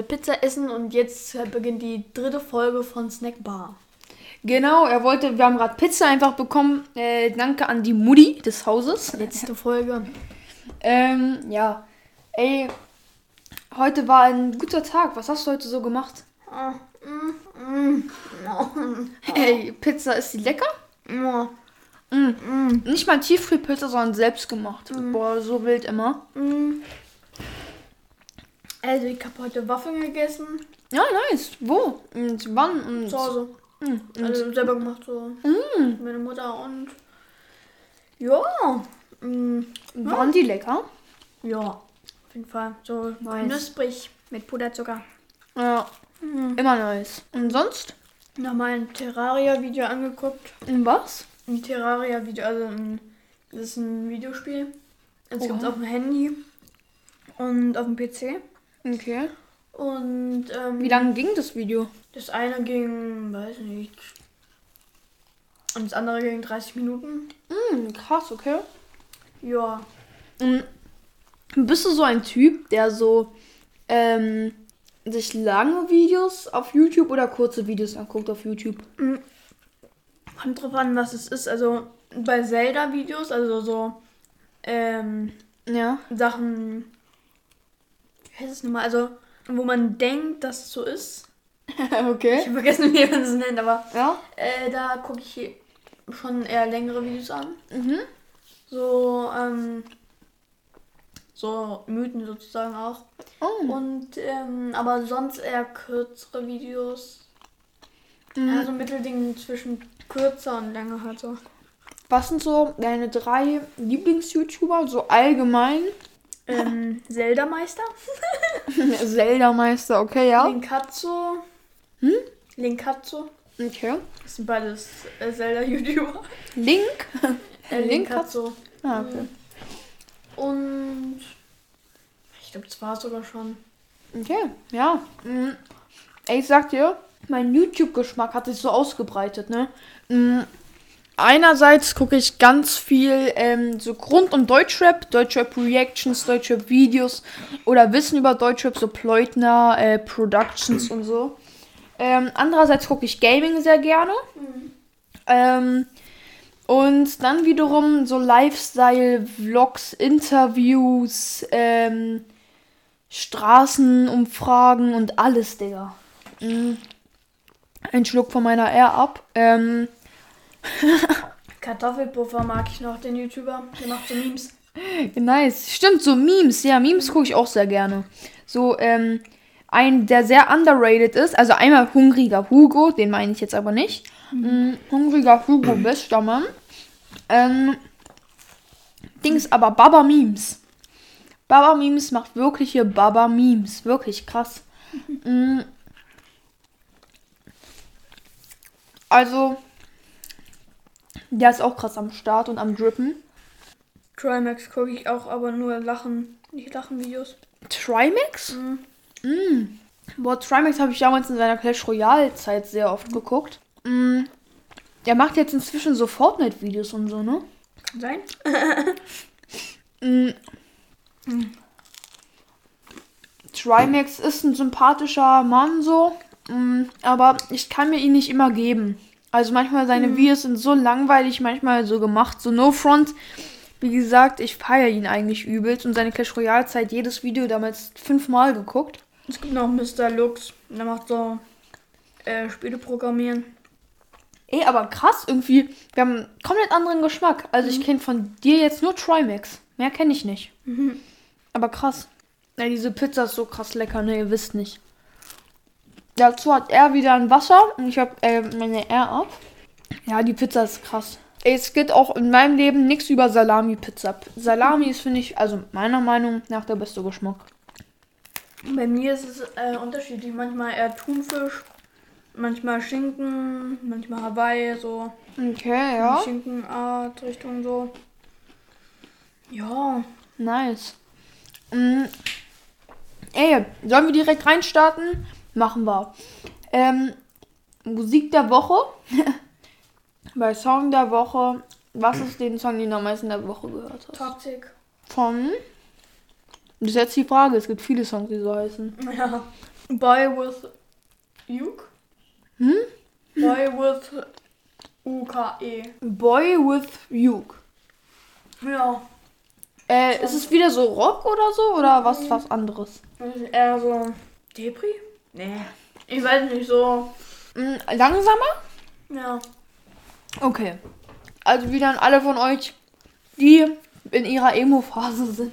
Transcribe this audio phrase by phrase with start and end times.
[0.00, 3.76] gerade Pizza essen und jetzt beginnt die dritte Folge von Snackbar.
[4.42, 6.86] Genau, er wollte, wir haben gerade Pizza einfach bekommen.
[6.94, 9.12] Äh, danke an die Mutti des Hauses.
[9.14, 10.06] Letzte Folge.
[10.80, 11.86] Ähm, ja.
[12.32, 12.68] Ey,
[13.76, 15.14] heute war ein guter Tag.
[15.16, 16.24] Was hast du heute so gemacht?
[16.50, 16.72] Ah,
[17.04, 18.10] mm,
[18.48, 19.10] mm.
[19.34, 20.66] Ey, Pizza, ist die lecker?
[21.08, 21.50] Ja.
[22.10, 22.82] Mm.
[22.84, 24.90] Nicht mal Tiefkühlpizza, sondern selbstgemacht.
[25.12, 26.26] Boah, so wild immer.
[26.34, 26.80] Mm.
[28.82, 30.46] Also ich habe heute Waffeln gegessen.
[30.92, 31.50] Ja, nice.
[31.60, 32.00] Wo?
[32.14, 32.80] Und wann?
[32.82, 33.48] Und Zu Hause.
[33.80, 35.30] Und Also selber gemacht so.
[35.42, 36.02] Mm.
[36.04, 36.88] Meine Mutter und
[38.18, 38.40] ja.
[39.20, 39.60] Mm.
[39.94, 40.84] waren die lecker?
[41.42, 41.58] Ja.
[41.60, 42.74] Auf jeden Fall.
[42.84, 43.46] So Nice.
[43.46, 45.02] knusprig mit Puderzucker.
[45.56, 45.86] Ja,
[46.22, 46.56] Mhm.
[46.58, 47.22] immer nice.
[47.32, 47.94] Und sonst?
[48.36, 50.52] Nochmal ein Terraria-Video angeguckt.
[50.66, 51.24] Und was?
[51.48, 53.00] Ein Terraria-Video, also ein,
[53.50, 54.66] das ist ein Videospiel.
[55.30, 56.30] Es gibt es auf dem Handy
[57.38, 58.40] und auf dem PC.
[58.84, 59.28] Okay.
[59.72, 61.88] Und ähm, Wie lange ging das Video?
[62.12, 63.92] das eine ging, weiß nicht.
[65.76, 67.28] Und das andere ging 30 Minuten.
[67.48, 68.58] Mm, krass, okay.
[69.42, 69.80] Ja.
[70.40, 70.60] Mm,
[71.54, 73.32] Bist du so ein Typ, der so
[73.88, 74.52] ähm,
[75.04, 78.76] sich lange Videos auf YouTube oder kurze Videos anguckt auf YouTube?
[80.40, 81.48] Kommt drauf an, was es ist.
[81.48, 81.86] Also
[82.16, 84.02] bei Zelda-Videos, also so
[84.64, 85.32] ähm,
[85.68, 85.98] Ja.
[86.10, 86.84] Sachen.
[88.40, 88.84] Heißt es nochmal?
[88.84, 89.10] Also,
[89.48, 91.26] wo man denkt, dass es so ist.
[91.78, 92.40] Ich okay.
[92.40, 94.18] habe vergessen, wie man es nennt, aber Ja.
[94.36, 95.56] äh, da gucke ich
[96.10, 97.54] schon eher längere Videos an.
[97.70, 98.00] Mhm.
[98.68, 99.84] So, ähm,
[101.32, 103.04] so Mythen sozusagen auch.
[103.40, 103.72] Oh.
[103.72, 107.20] Und, ähm, aber sonst eher kürzere Videos.
[108.36, 108.48] Mhm.
[108.48, 111.36] Ja, so ein Mittelding zwischen kürzer und länger halt so.
[112.08, 115.82] Was sind so deine drei Lieblings-YouTuber, so allgemein?
[116.48, 117.82] Ähm, Zelda-Meister.
[119.06, 120.46] Zelda-Meister, okay, ja.
[120.46, 121.38] Linkatzo.
[122.00, 122.12] Hm?
[122.56, 123.30] Linkatzo.
[123.58, 123.96] Okay.
[124.22, 124.88] Das sind beides
[125.18, 126.22] äh, Zelda-YouTuber.
[126.56, 127.06] Link?
[127.70, 128.52] Äh, Linkatzo?
[128.82, 129.26] Ah, okay.
[130.36, 131.20] Und
[132.42, 133.56] ich glaube, das war es sogar schon.
[134.18, 135.00] Okay, ja.
[136.26, 136.96] Ey, ich sag dir,
[137.28, 139.68] mein YouTube-Geschmack hat sich so ausgebreitet, ne?
[141.20, 141.26] Mhm.
[141.26, 147.22] Einerseits gucke ich ganz viel ähm, so Grund- und Deutschrap, Deutschrap-Reactions, Deutschrap-Videos
[147.64, 151.36] oder Wissen über Deutschrap, so Pleutner, äh, Productions und so.
[151.98, 154.12] Ähm, andererseits gucke ich Gaming sehr gerne.
[155.26, 155.86] Ähm,
[156.66, 162.24] und dann wiederum so Lifestyle-Vlogs, Interviews, ähm,
[163.10, 165.94] Straßenumfragen und alles, Digga.
[166.40, 166.74] Mm.
[167.92, 169.24] Ein Schluck von meiner R ab.
[169.34, 169.88] Ähm,
[171.60, 173.64] Kartoffelpuffer mag ich noch, den YouTuber.
[173.80, 174.52] Der macht so Memes.
[175.14, 175.70] nice.
[175.70, 176.62] Stimmt, so Memes.
[176.62, 178.04] Ja, Memes gucke ich auch sehr gerne.
[178.46, 179.20] So, ähm,
[179.68, 181.38] ein, der sehr underrated ist.
[181.38, 184.06] Also einmal Hungriger Hugo, den meine ich jetzt aber nicht.
[184.32, 186.44] Mm, Hungriger Hugo, bester Mann.
[187.28, 187.76] Ähm,
[189.24, 190.60] Dings, aber Baba Memes.
[191.46, 193.84] Baba Memes macht wirkliche Baba Memes.
[193.84, 194.64] Wirklich krass.
[195.24, 195.60] Mm.
[199.08, 199.56] Also,
[201.30, 203.14] der ist auch krass am Start und am Drippen.
[204.16, 207.36] Trimax gucke ich auch, aber nur Lachen, nicht Lachen-Videos.
[207.68, 208.54] Trimax?
[208.54, 208.78] Mhm.
[209.22, 209.78] Mm.
[210.16, 213.60] Boah, Trimax habe ich damals in seiner Clash Royale Zeit sehr oft geguckt.
[213.84, 214.24] Mm.
[215.06, 217.42] Der macht jetzt inzwischen so Fortnite-Videos und so, ne?
[217.90, 218.20] Kann sein.
[220.02, 220.30] Mm.
[223.52, 226.16] Trimax ist ein sympathischer Mann so,
[226.48, 228.98] mm, aber ich kann mir ihn nicht immer geben.
[229.32, 233.14] Also manchmal seine Videos sind so langweilig, manchmal so gemacht, so No Front.
[233.80, 237.92] Wie gesagt, ich feiere ihn eigentlich übelst und seine Clash Royale Zeit jedes Video damals
[237.94, 238.98] fünfmal geguckt.
[239.28, 240.10] Es gibt noch Mr.
[240.10, 240.52] Lux.
[240.68, 241.38] Der macht so
[242.24, 243.44] äh, Spiele programmieren.
[244.48, 245.70] Ey, aber krass irgendwie.
[245.94, 247.48] Wir haben einen komplett anderen Geschmack.
[247.52, 249.60] Also ich kenne von dir jetzt nur Trimax.
[249.76, 250.50] Mehr kenne ich nicht.
[251.52, 252.08] Aber krass.
[252.58, 254.18] Ja, diese Pizza ist so krass lecker, ne?
[254.18, 254.80] Ihr wisst nicht.
[256.20, 259.28] Dazu hat er wieder ein Wasser und ich habe äh, meine R ab.
[260.04, 261.18] Ja, die Pizza ist krass.
[261.44, 264.20] Es geht auch in meinem Leben nichts über Salami-Pizza.
[264.36, 267.36] Salami ist, finde ich, also meiner Meinung nach der beste Geschmack.
[268.76, 270.34] Bei mir ist es äh, unterschiedlich.
[270.34, 271.64] Manchmal eher Thunfisch,
[272.34, 276.20] manchmal Schinken, manchmal Hawaii, so Okay, ja.
[276.22, 277.90] Schinkenart, Richtung so.
[279.50, 280.04] Ja,
[280.36, 280.96] Nice.
[281.70, 282.04] Mm.
[283.32, 285.26] Ey, sollen wir direkt reinstarten?
[285.54, 286.14] Machen wir.
[286.72, 287.12] Ähm,
[287.84, 288.74] Musik der Woche.
[290.34, 291.62] Bei Song der Woche.
[291.92, 294.16] Was ist den Song, den du am meisten der Woche gehört hast?
[294.16, 294.70] Toxic.
[295.08, 295.50] Von.
[296.78, 297.56] Das ist jetzt die Frage.
[297.56, 298.96] Es gibt viele Songs, die so heißen.
[299.16, 299.42] Ja.
[299.88, 300.68] Boy with
[301.48, 301.84] Uke.
[302.58, 302.74] Hm?
[303.34, 304.24] Boy with
[305.04, 305.82] U-K-E.
[306.00, 307.56] Boy with Uke.
[308.62, 309.02] Ja.
[309.88, 313.02] Äh, ist es wieder so Rock oder so oder was was anderes?
[313.50, 314.06] Eher so.
[314.56, 314.94] Depri?
[315.32, 315.60] Nee.
[316.06, 317.14] Ich weiß nicht, so.
[317.54, 318.62] Mm, langsamer?
[319.10, 319.38] Ja.
[320.40, 320.74] Okay.
[321.44, 322.74] Also wieder an alle von euch,
[323.36, 323.66] die
[324.10, 325.52] in ihrer Emo-Phase sind.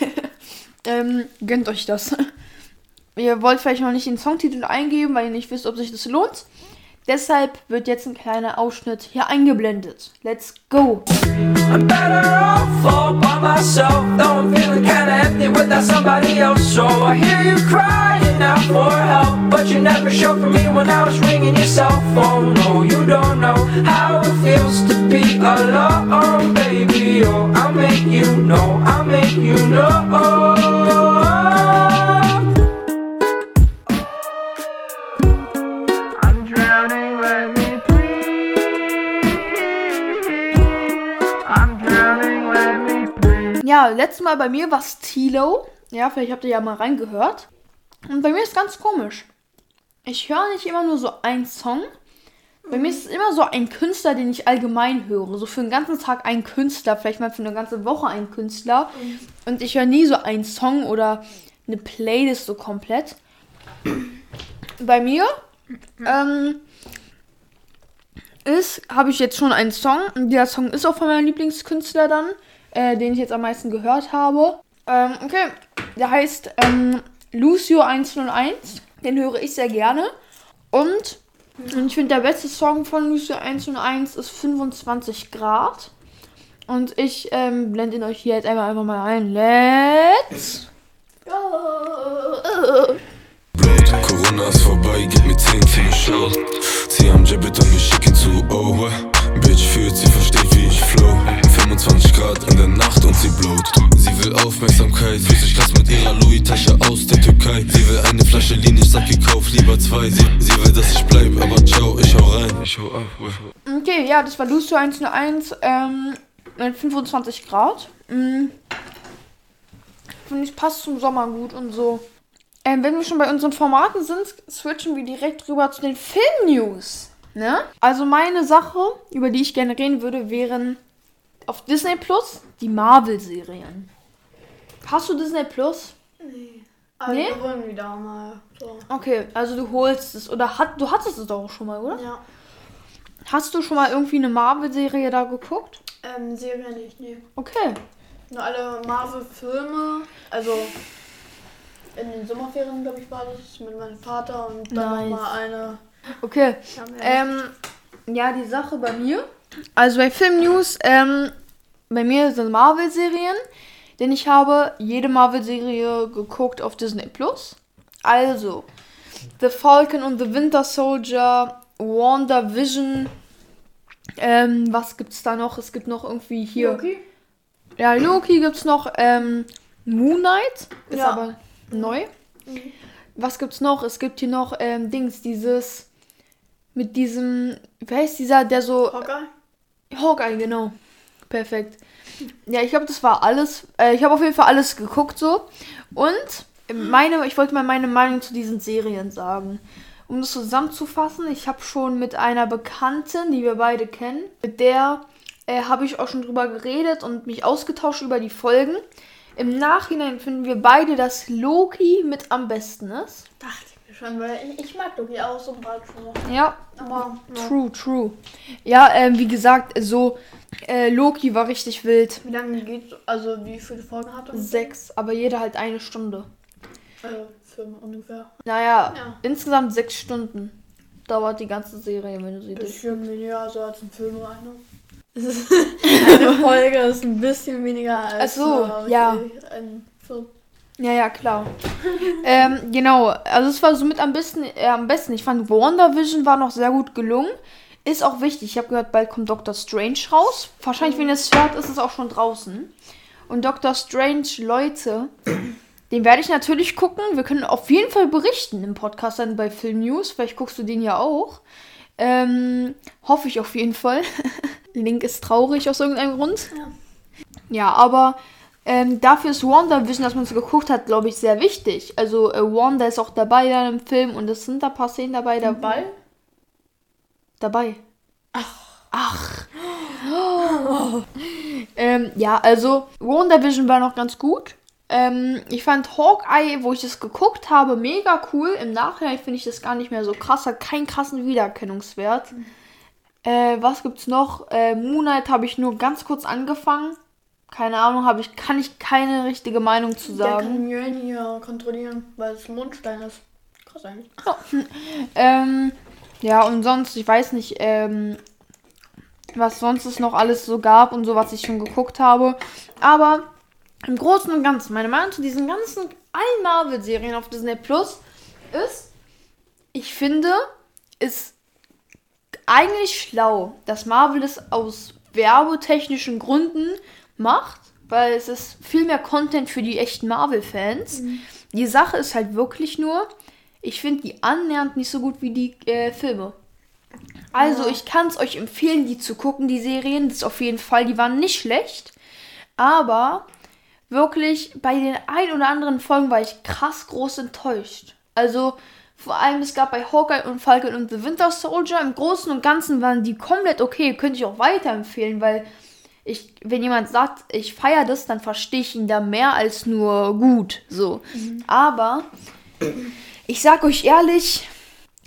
[0.86, 2.16] ähm, gönnt euch das.
[3.16, 6.04] Ihr wollt vielleicht noch nicht den Songtitel eingeben, weil ihr nicht wisst, ob sich das
[6.04, 6.44] lohnt.
[7.08, 10.10] Deshalb wird jetzt ein kleiner Ausschnitt hier eingeblendet.
[10.24, 11.04] Let's go!
[11.70, 14.04] I'm better off all by myself.
[14.18, 16.74] Though I'm feeling kinda empty without somebody else.
[16.74, 19.50] So I hear you crying out for help.
[19.50, 22.54] But you never showed for me when I was ringing your cell phone.
[22.54, 23.54] No, you don't know
[23.84, 27.24] how it feels to be alone, baby.
[27.24, 30.06] Oh, I'll make you know, I'll make you know.
[43.76, 45.66] Ja, letztes Mal bei mir war es Tilo.
[45.90, 47.48] Ja, vielleicht habt ihr ja mal reingehört.
[48.08, 49.26] Und bei mir ist ganz komisch.
[50.02, 51.82] Ich höre nicht immer nur so einen Song.
[52.70, 55.36] Bei mir ist es immer so ein Künstler, den ich allgemein höre.
[55.36, 58.90] So für den ganzen Tag ein Künstler, vielleicht mal für eine ganze Woche ein Künstler.
[59.44, 61.22] Und ich höre nie so einen Song oder
[61.66, 63.16] eine Playlist so komplett.
[64.80, 65.26] Bei mir
[66.02, 66.62] ähm,
[68.46, 69.98] ist, habe ich jetzt schon einen Song.
[70.14, 72.30] Und der Song ist auch von meinem Lieblingskünstler dann,
[72.76, 74.58] äh, den ich jetzt am meisten gehört habe.
[74.86, 75.46] Ähm, okay,
[75.96, 77.00] der heißt ähm,
[77.32, 78.82] Lucio 101.
[79.02, 80.04] Den höre ich sehr gerne.
[80.70, 81.18] Und,
[81.58, 85.90] und ich finde, der beste Song von Lucio 101 ist 25 Grad.
[86.66, 89.32] Und ich ähm, blende ihn euch hier jetzt einmal einfach mal ein.
[89.32, 90.68] Let's.
[93.54, 96.30] Blut, Corona ist vorbei, gib mir 10 für eine Show.
[96.88, 98.92] Sie haben Jabit und wir schicken zu, what?
[99.40, 101.45] Bitch fühlt, sie versteht wie ich flow.
[101.68, 103.66] 25 Grad in der Nacht und sie blowt.
[103.96, 107.64] Sie will Aufmerksamkeit, fühlt sich krass mit ihrer Louis-Tasche aus der Türkei.
[107.68, 110.08] Sie will eine Flasche Lean, ich sag, ich kauf lieber zwei.
[110.08, 112.62] Sie, sie will, dass ich bleib, aber ciao, ich hau rein.
[112.62, 113.78] Ich hau ab, well.
[113.78, 116.14] Okay, ja, das war Lucio 101 ähm,
[116.56, 117.88] mit 25 Grad.
[118.08, 118.46] Mm.
[120.28, 121.98] Finde ich passt zum Sommer gut und so.
[122.64, 127.10] Ähm, wenn wir schon bei unseren Formaten sind, switchen wir direkt rüber zu den Film-News.
[127.34, 127.58] Ne?
[127.80, 128.78] Also meine Sache,
[129.10, 130.76] über die ich gerne reden würde, wären
[131.46, 133.88] auf Disney Plus die Marvel-Serien.
[134.90, 135.94] Hast du Disney Plus?
[136.22, 136.62] Nee.
[136.98, 137.26] Aber Nee?
[137.28, 138.40] wir wollen wieder mal.
[138.58, 138.78] So.
[138.88, 142.00] Okay, also du holst es oder hat, du hattest es doch auch schon mal, oder?
[142.02, 142.18] Ja.
[143.30, 145.80] Hast du schon mal irgendwie eine Marvel-Serie da geguckt?
[146.02, 147.18] Ähm, Serie nicht, nee.
[147.34, 147.74] Okay.
[148.30, 150.02] Nur alle Marvel-Filme.
[150.30, 150.52] Also.
[151.96, 155.10] In den Sommerferien, glaube ich, war das mit meinem Vater und dann Nice.
[155.10, 155.78] nochmal eine.
[156.22, 156.56] Okay.
[156.76, 157.42] Ja, Ähm,
[158.14, 159.24] ja, die Sache bei mir.
[159.74, 161.30] Also bei Film News, ähm,
[161.88, 163.36] bei mir sind Marvel-Serien,
[164.00, 167.56] denn ich habe jede Marvel-Serie geguckt auf Disney Plus.
[168.02, 168.64] Also,
[169.40, 173.08] The Falcon und The Winter Soldier, WandaVision,
[174.18, 175.58] ähm, was gibt's da noch?
[175.58, 176.72] Es gibt noch irgendwie hier.
[176.72, 176.98] Loki?
[177.78, 179.44] Ja, Loki gibt's noch, ähm,
[179.84, 181.10] Moon Knight, ist Ja.
[181.10, 181.34] aber
[181.70, 182.04] neu.
[182.46, 182.72] Mhm.
[183.16, 183.82] Was gibt's noch?
[183.82, 185.88] Es gibt hier noch, ähm, Dings, dieses,
[186.74, 189.24] mit diesem, wer ist dieser, der so, Hawkeye?
[189.94, 190.72] Hawkeye, genau.
[191.28, 191.78] Perfekt.
[192.46, 193.66] Ja, ich glaube, das war alles.
[193.78, 195.48] Äh, ich habe auf jeden Fall alles geguckt so.
[195.94, 199.60] Und meine, ich wollte mal meine Meinung zu diesen Serien sagen.
[200.08, 205.00] Um das zusammenzufassen, ich habe schon mit einer Bekannten, die wir beide kennen, mit der
[205.46, 208.76] äh, habe ich auch schon drüber geredet und mich ausgetauscht über die Folgen.
[209.36, 213.26] Im Nachhinein finden wir beide, dass Loki mit am besten ist.
[213.38, 216.32] Dachte schon, weil ich, ich mag Loki auch so schon.
[216.34, 217.16] Ja, Aber.
[217.34, 217.48] Ja.
[217.48, 218.10] true, true.
[218.64, 220.18] Ja, ähm, wie gesagt, so
[220.66, 222.20] äh, Loki war richtig wild.
[222.24, 224.38] Wie lange geht Also, wie viele Folgen hat er?
[224.38, 226.24] Sechs, aber jeder halt eine Stunde.
[227.02, 227.08] Äh,
[227.44, 228.26] Filme ungefähr.
[228.44, 229.16] Naja, Ja.
[229.22, 230.50] insgesamt sechs Stunden
[231.08, 232.68] dauert die ganze Serie, wenn du sie durch.
[232.68, 234.56] Bisschen weniger so als ein Film eine.
[235.16, 238.42] eine Folge ist ein bisschen weniger als Ach
[238.82, 239.12] so, äh, ja.
[239.50, 240.26] ein Film.
[240.78, 241.46] Ja, ja, klar.
[242.24, 245.14] ähm, genau, also es war somit am besten, äh, am besten.
[245.14, 247.30] Ich fand WandaVision war noch sehr gut gelungen.
[247.84, 248.50] Ist auch wichtig.
[248.50, 250.50] Ich habe gehört, bald kommt Doctor Strange raus.
[250.62, 252.72] Wahrscheinlich, wenn ihr es hört, ist es auch schon draußen.
[253.28, 255.08] Und Doctor Strange, Leute,
[255.92, 257.02] den werde ich natürlich gucken.
[257.14, 260.10] Wir können auf jeden Fall berichten im Podcast dann bei Film News.
[260.10, 261.40] Vielleicht guckst du den ja auch.
[261.96, 264.02] Ähm, hoffe ich auf jeden Fall.
[264.74, 266.50] Link ist traurig aus irgendeinem Grund.
[266.56, 266.66] Ja.
[267.48, 268.16] Ja, aber
[268.68, 271.92] ähm, dafür ist WandaVision, dass man es geguckt hat, glaube ich, sehr wichtig.
[271.96, 274.88] Also äh, Wanda ist auch dabei dann im Film und es sind da ein paar
[274.88, 275.38] Szenen dabei.
[275.38, 275.84] Da, Ball?
[277.38, 277.76] dabei.
[278.32, 278.66] Ach.
[278.90, 279.46] Ach.
[281.76, 284.56] ähm, ja, also WandaVision war noch ganz gut.
[284.88, 288.48] Ähm, ich fand Hawkeye, wo ich das geguckt habe, mega cool.
[288.60, 290.44] Im Nachhinein finde ich das gar nicht mehr so krass.
[290.44, 292.34] Hat keinen krassen Wiedererkennungswert.
[293.22, 294.50] Äh, was gibt's noch?
[294.50, 296.96] Äh, Moonlight habe ich nur ganz kurz angefangen.
[297.50, 300.46] Keine Ahnung, habe ich, kann ich keine richtige Meinung zu Der sagen.
[300.48, 303.20] kann Mjölnir kontrollieren, weil es ein Mondstein ist.
[303.64, 304.10] Krass eigentlich.
[305.14, 305.72] Ähm,
[306.20, 308.16] ja, und sonst, ich weiß nicht, ähm,
[309.34, 312.36] was sonst es noch alles so gab und so, was ich schon geguckt habe.
[312.80, 313.24] Aber
[313.86, 318.00] im Großen und Ganzen, meine Meinung zu diesen ganzen allen Marvel-Serien auf Disney Plus
[318.52, 318.92] ist,
[319.72, 320.32] ich finde,
[320.98, 321.34] ist
[322.46, 326.70] eigentlich schlau, dass Marvel es aus werbetechnischen Gründen
[327.18, 331.02] macht, weil es ist viel mehr Content für die echten Marvel-Fans.
[331.52, 333.08] Die Sache ist halt wirklich nur,
[333.62, 336.32] ich finde die annähernd nicht so gut wie die äh, Filme.
[337.32, 340.08] Also ich kann es euch empfehlen, die zu gucken, die Serien.
[340.08, 341.92] Das ist auf jeden Fall, die waren nicht schlecht.
[342.56, 343.26] Aber
[343.88, 347.94] wirklich bei den ein oder anderen Folgen war ich krass groß enttäuscht.
[348.14, 348.54] Also
[348.96, 352.42] vor allem, es gab bei Hawkeye und Falcon und The Winter Soldier im Großen und
[352.42, 353.94] Ganzen waren die komplett okay.
[353.94, 355.46] Könnte ich auch weiterempfehlen, weil
[356.06, 360.16] ich, wenn jemand sagt, ich feiere das, dann verstehe ich ihn da mehr als nur
[360.18, 360.62] gut.
[360.68, 361.00] So.
[361.48, 362.04] Aber
[363.26, 364.48] ich sag euch ehrlich,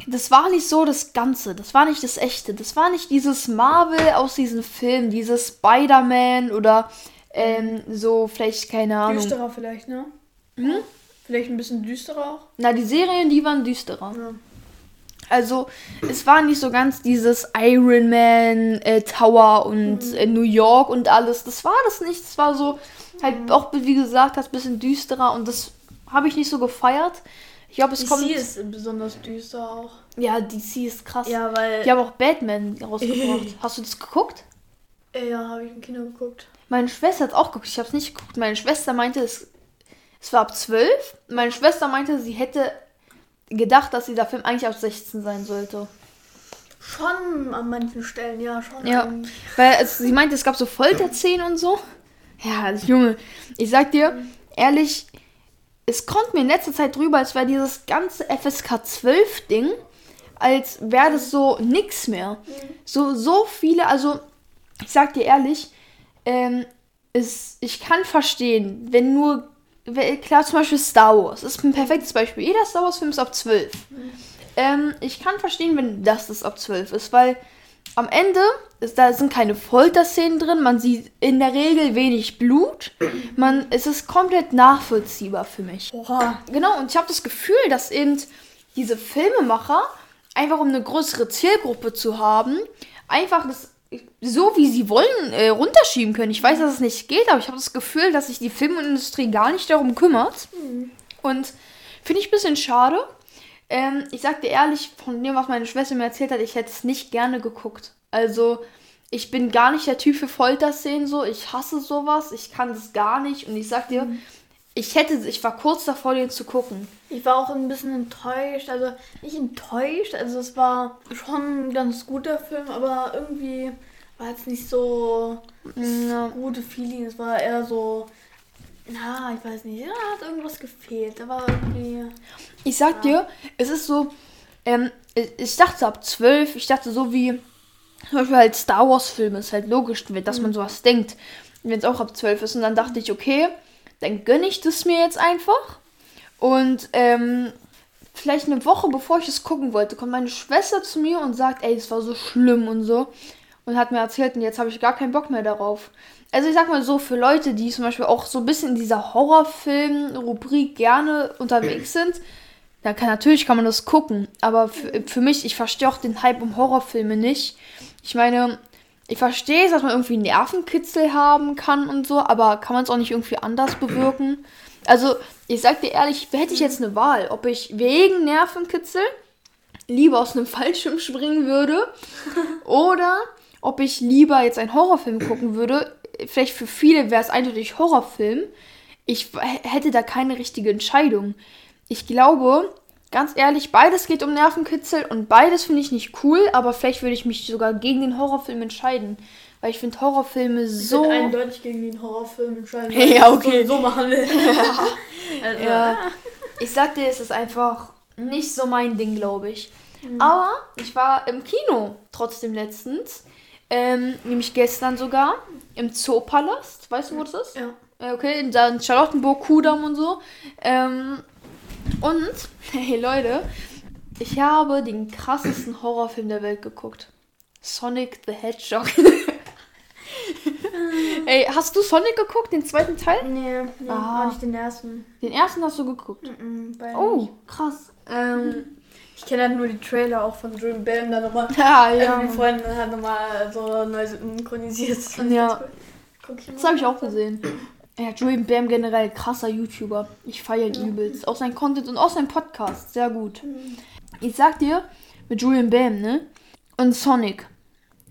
[0.08, 1.56] das war nicht so das Ganze.
[1.56, 2.54] Das war nicht das Echte.
[2.54, 6.92] Das war nicht dieses Marvel aus diesen Filmen, dieses Spider-Man oder
[7.34, 9.22] ähm, so, vielleicht, keine Ahnung.
[9.22, 10.06] Düsterer vielleicht, ne?
[11.26, 12.48] Vielleicht ein bisschen düsterer auch.
[12.58, 14.14] Na, die Serien, die waren düsterer.
[14.18, 14.34] Ja.
[15.30, 15.68] Also,
[16.02, 21.08] es war nicht so ganz dieses Iron Man äh, Tower und äh, New York und
[21.08, 21.44] alles.
[21.44, 22.24] Das war das nicht.
[22.24, 22.80] Es war so,
[23.22, 25.72] halt auch, wie gesagt, das bisschen düsterer und das
[26.12, 27.22] habe ich nicht so gefeiert.
[27.70, 28.28] Ich glaube, es kommt.
[28.28, 29.92] DC ist besonders düster auch.
[30.18, 31.30] Ja, DC ist krass.
[31.30, 31.84] Ja, weil.
[31.84, 33.56] Die haben auch Batman rausgebracht.
[33.62, 34.44] Hast du das geguckt?
[35.16, 36.48] ja, habe ich im Kino geguckt.
[36.70, 37.68] Meine Schwester hat auch geguckt.
[37.68, 38.38] Ich habe es nicht geguckt.
[38.38, 39.48] Meine Schwester meinte, es,
[40.22, 40.90] es war ab 12.
[41.30, 42.72] Meine Schwester meinte, sie hätte
[43.50, 45.88] gedacht, dass dieser Film eigentlich ab 16 sein sollte.
[46.80, 48.86] Schon an manchen Stellen, ja, schon.
[48.86, 49.34] Ja, eigentlich.
[49.58, 51.80] weil es, sie meinte, es gab so Folterszenen und so.
[52.42, 53.18] Ja, also, Junge,
[53.58, 54.18] ich sag dir,
[54.56, 55.08] ehrlich,
[55.86, 59.70] es kommt mir in letzter Zeit drüber, als wäre dieses ganze FSK 12 Ding,
[60.36, 62.38] als wäre das so nix mehr.
[62.86, 64.20] So, so viele, also,
[64.82, 65.72] ich sag dir ehrlich,
[66.26, 66.66] ähm,
[67.12, 69.50] es, ich kann verstehen, wenn nur,
[70.22, 72.44] klar, zum Beispiel Star Wars, ist ein perfektes Beispiel.
[72.44, 73.72] Jeder Star Wars Film ist ab 12.
[74.56, 77.38] Ähm, ich kann verstehen, wenn das das ab 12 ist, weil
[77.96, 78.42] am Ende
[78.80, 82.92] ist, da sind keine Folterszenen drin, man sieht in der Regel wenig Blut.
[83.36, 85.94] Man, es ist komplett nachvollziehbar für mich.
[85.94, 86.42] Oha.
[86.52, 88.18] Genau, und ich habe das Gefühl, dass eben
[88.76, 89.82] diese Filmemacher,
[90.36, 92.58] einfach um eine größere Zielgruppe zu haben,
[93.08, 93.72] einfach das
[94.22, 96.32] so wie sie wollen äh, runterschieben können.
[96.32, 99.32] Ich weiß, dass es nicht geht, aber ich habe das Gefühl, dass sich die Filmindustrie
[99.32, 100.48] gar nicht darum kümmert.
[101.22, 101.54] Und
[102.04, 103.00] finde ich ein bisschen schade.
[103.70, 106.70] Ähm, ich sag dir ehrlich, von dem, was meine Schwester mir erzählt hat, ich hätte
[106.70, 107.94] es nicht gerne geguckt.
[108.12, 108.60] Also,
[109.12, 111.24] ich bin gar nicht der Typ für Folterszenen so.
[111.24, 112.32] Ich hasse sowas.
[112.32, 113.48] Ich kann das gar nicht.
[113.48, 114.08] Und ich sag dir,
[114.80, 116.88] ich hätte, ich war kurz davor, den zu gucken.
[117.10, 118.70] Ich war auch ein bisschen enttäuscht.
[118.70, 123.72] Also nicht enttäuscht, also es war schon ein ganz guter Film, aber irgendwie
[124.18, 125.40] war es nicht so
[125.76, 126.28] das Ja.
[126.30, 127.06] gute Feeling.
[127.06, 128.08] Es war eher so,
[128.88, 131.20] na, ich weiß nicht, ja, hat irgendwas gefehlt.
[131.20, 132.06] Da war irgendwie.
[132.64, 134.08] Ich sag dir, es ist so,
[134.66, 137.40] ähm, ich- ich dachte ab 12, ich dachte so wie,
[138.10, 141.16] zum Beispiel halt Star Wars Filme, ist halt logisch, dass man sowas denkt,
[141.64, 142.56] wenn es auch ab 12 ist.
[142.56, 143.50] Und dann dachte ich, okay,
[144.00, 145.80] dann gönne ich das mir jetzt einfach.
[146.40, 147.52] Und ähm,
[148.14, 151.64] vielleicht eine Woche bevor ich es gucken wollte, kommt meine Schwester zu mir und sagt,
[151.64, 153.08] ey, es war so schlimm und so.
[153.66, 155.92] Und hat mir erzählt, und jetzt habe ich gar keinen Bock mehr darauf.
[156.32, 158.76] Also ich sag mal so, für Leute, die zum Beispiel auch so ein bisschen in
[158.76, 162.22] dieser Horrorfilm-Rubrik gerne unterwegs sind,
[162.84, 164.28] dann kann natürlich kann man das gucken.
[164.42, 167.58] Aber für, für mich, ich verstehe auch den Hype um Horrorfilme nicht.
[168.04, 168.60] Ich meine,
[169.10, 172.92] ich verstehe es, dass man irgendwie Nervenkitzel haben kann und so, aber kann man es
[172.92, 174.46] auch nicht irgendwie anders bewirken?
[174.86, 175.16] Also,
[175.48, 179.02] ich sag dir ehrlich, hätte ich jetzt eine Wahl, ob ich wegen Nervenkitzel
[179.88, 181.88] lieber aus einem Fallschirm springen würde
[182.66, 183.18] oder
[183.62, 185.96] ob ich lieber jetzt einen Horrorfilm gucken würde.
[186.28, 188.44] Vielleicht für viele wäre es eindeutig Horrorfilm.
[189.08, 189.32] Ich
[189.64, 191.34] hätte da keine richtige Entscheidung.
[191.88, 192.74] Ich glaube,
[193.12, 197.14] Ganz ehrlich, beides geht um Nervenkitzel und beides finde ich nicht cool, aber vielleicht würde
[197.14, 199.18] ich mich sogar gegen den Horrorfilm entscheiden.
[199.62, 201.02] Weil ich finde Horrorfilme Ich so.
[201.04, 202.92] würde eindeutig gegen den Horrorfilm entscheiden.
[202.98, 203.66] Ja, ich okay.
[203.66, 204.28] So, so machen will.
[205.44, 205.98] also, Ja.
[206.60, 209.72] Ich sag dir, es ist einfach nicht so mein Ding, glaube ich.
[210.18, 213.24] Aber ich war im Kino trotzdem letztens.
[213.70, 215.36] Ähm, nämlich gestern sogar
[215.76, 216.90] im Zoopalast.
[216.90, 217.56] Weißt du, wo das ist?
[217.56, 217.70] Ja.
[218.02, 220.22] Ja, Okay, in Charlottenburg, Kudamm und so.
[220.62, 221.22] Ähm,
[222.02, 222.32] und,
[222.72, 223.44] hey Leute,
[224.20, 227.10] ich habe den krassesten Horrorfilm der Welt geguckt.
[227.62, 228.88] Sonic the Hedgehog.
[231.26, 233.20] Ey, hast du Sonic geguckt, den zweiten Teil?
[233.28, 234.20] Nee, nee Ah.
[234.20, 235.06] war nicht den ersten.
[235.22, 236.24] Den ersten hast du geguckt.
[236.40, 237.48] Mhm, beide Oh, nicht.
[237.48, 237.92] krass.
[238.10, 238.78] Ähm,
[239.16, 241.48] Ich kenne halt nur die Trailer auch von Dream Bam, da nochmal.
[241.58, 244.98] ja, Ja, meine Freundin hat nochmal so neu synchronisiert.
[245.30, 245.62] Ja.
[246.28, 246.38] cool.
[246.54, 247.42] Das habe ich auch gesehen.
[248.00, 250.08] Ja, Julian Bam generell krasser YouTuber.
[250.24, 251.28] Ich feiere ihn übelst.
[251.28, 252.94] Auch sein Content und auch sein Podcast.
[252.94, 253.42] Sehr gut.
[254.22, 254.86] Ich sag dir,
[255.28, 256.22] mit Julian Bam, ne?
[256.78, 257.46] Und Sonic.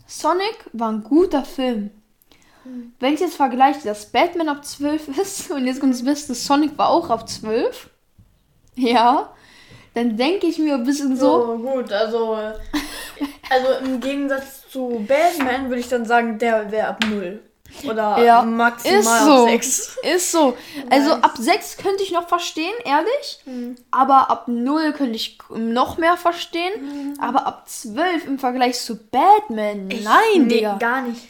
[0.06, 1.90] Sonic war ein guter Film.
[3.00, 6.76] Wenn ich jetzt vergleiche, dass Batman ab 12 ist und jetzt kommt das Beste, Sonic
[6.76, 7.88] war auch ab 12.
[8.74, 9.32] Ja.
[9.94, 11.46] Dann denke ich mir ein bisschen so.
[11.46, 12.36] So, gut, also.
[13.50, 17.40] Also im Gegensatz zu Batman würde ich dann sagen, der wäre ab 0.
[17.86, 19.44] Oder Ja, maximal ist so.
[19.44, 19.96] ab 6.
[20.14, 20.56] Ist so.
[20.90, 21.22] Also Nice.
[21.24, 23.40] ab 6 könnte ich noch verstehen, ehrlich.
[23.44, 23.76] Hm.
[23.90, 27.16] Aber ab 0 könnte ich noch mehr verstehen.
[27.20, 29.88] Aber ab 12 im Vergleich zu Batman.
[29.88, 29.98] Nein,
[30.38, 30.76] nee, Digga.
[30.78, 31.20] gar nicht.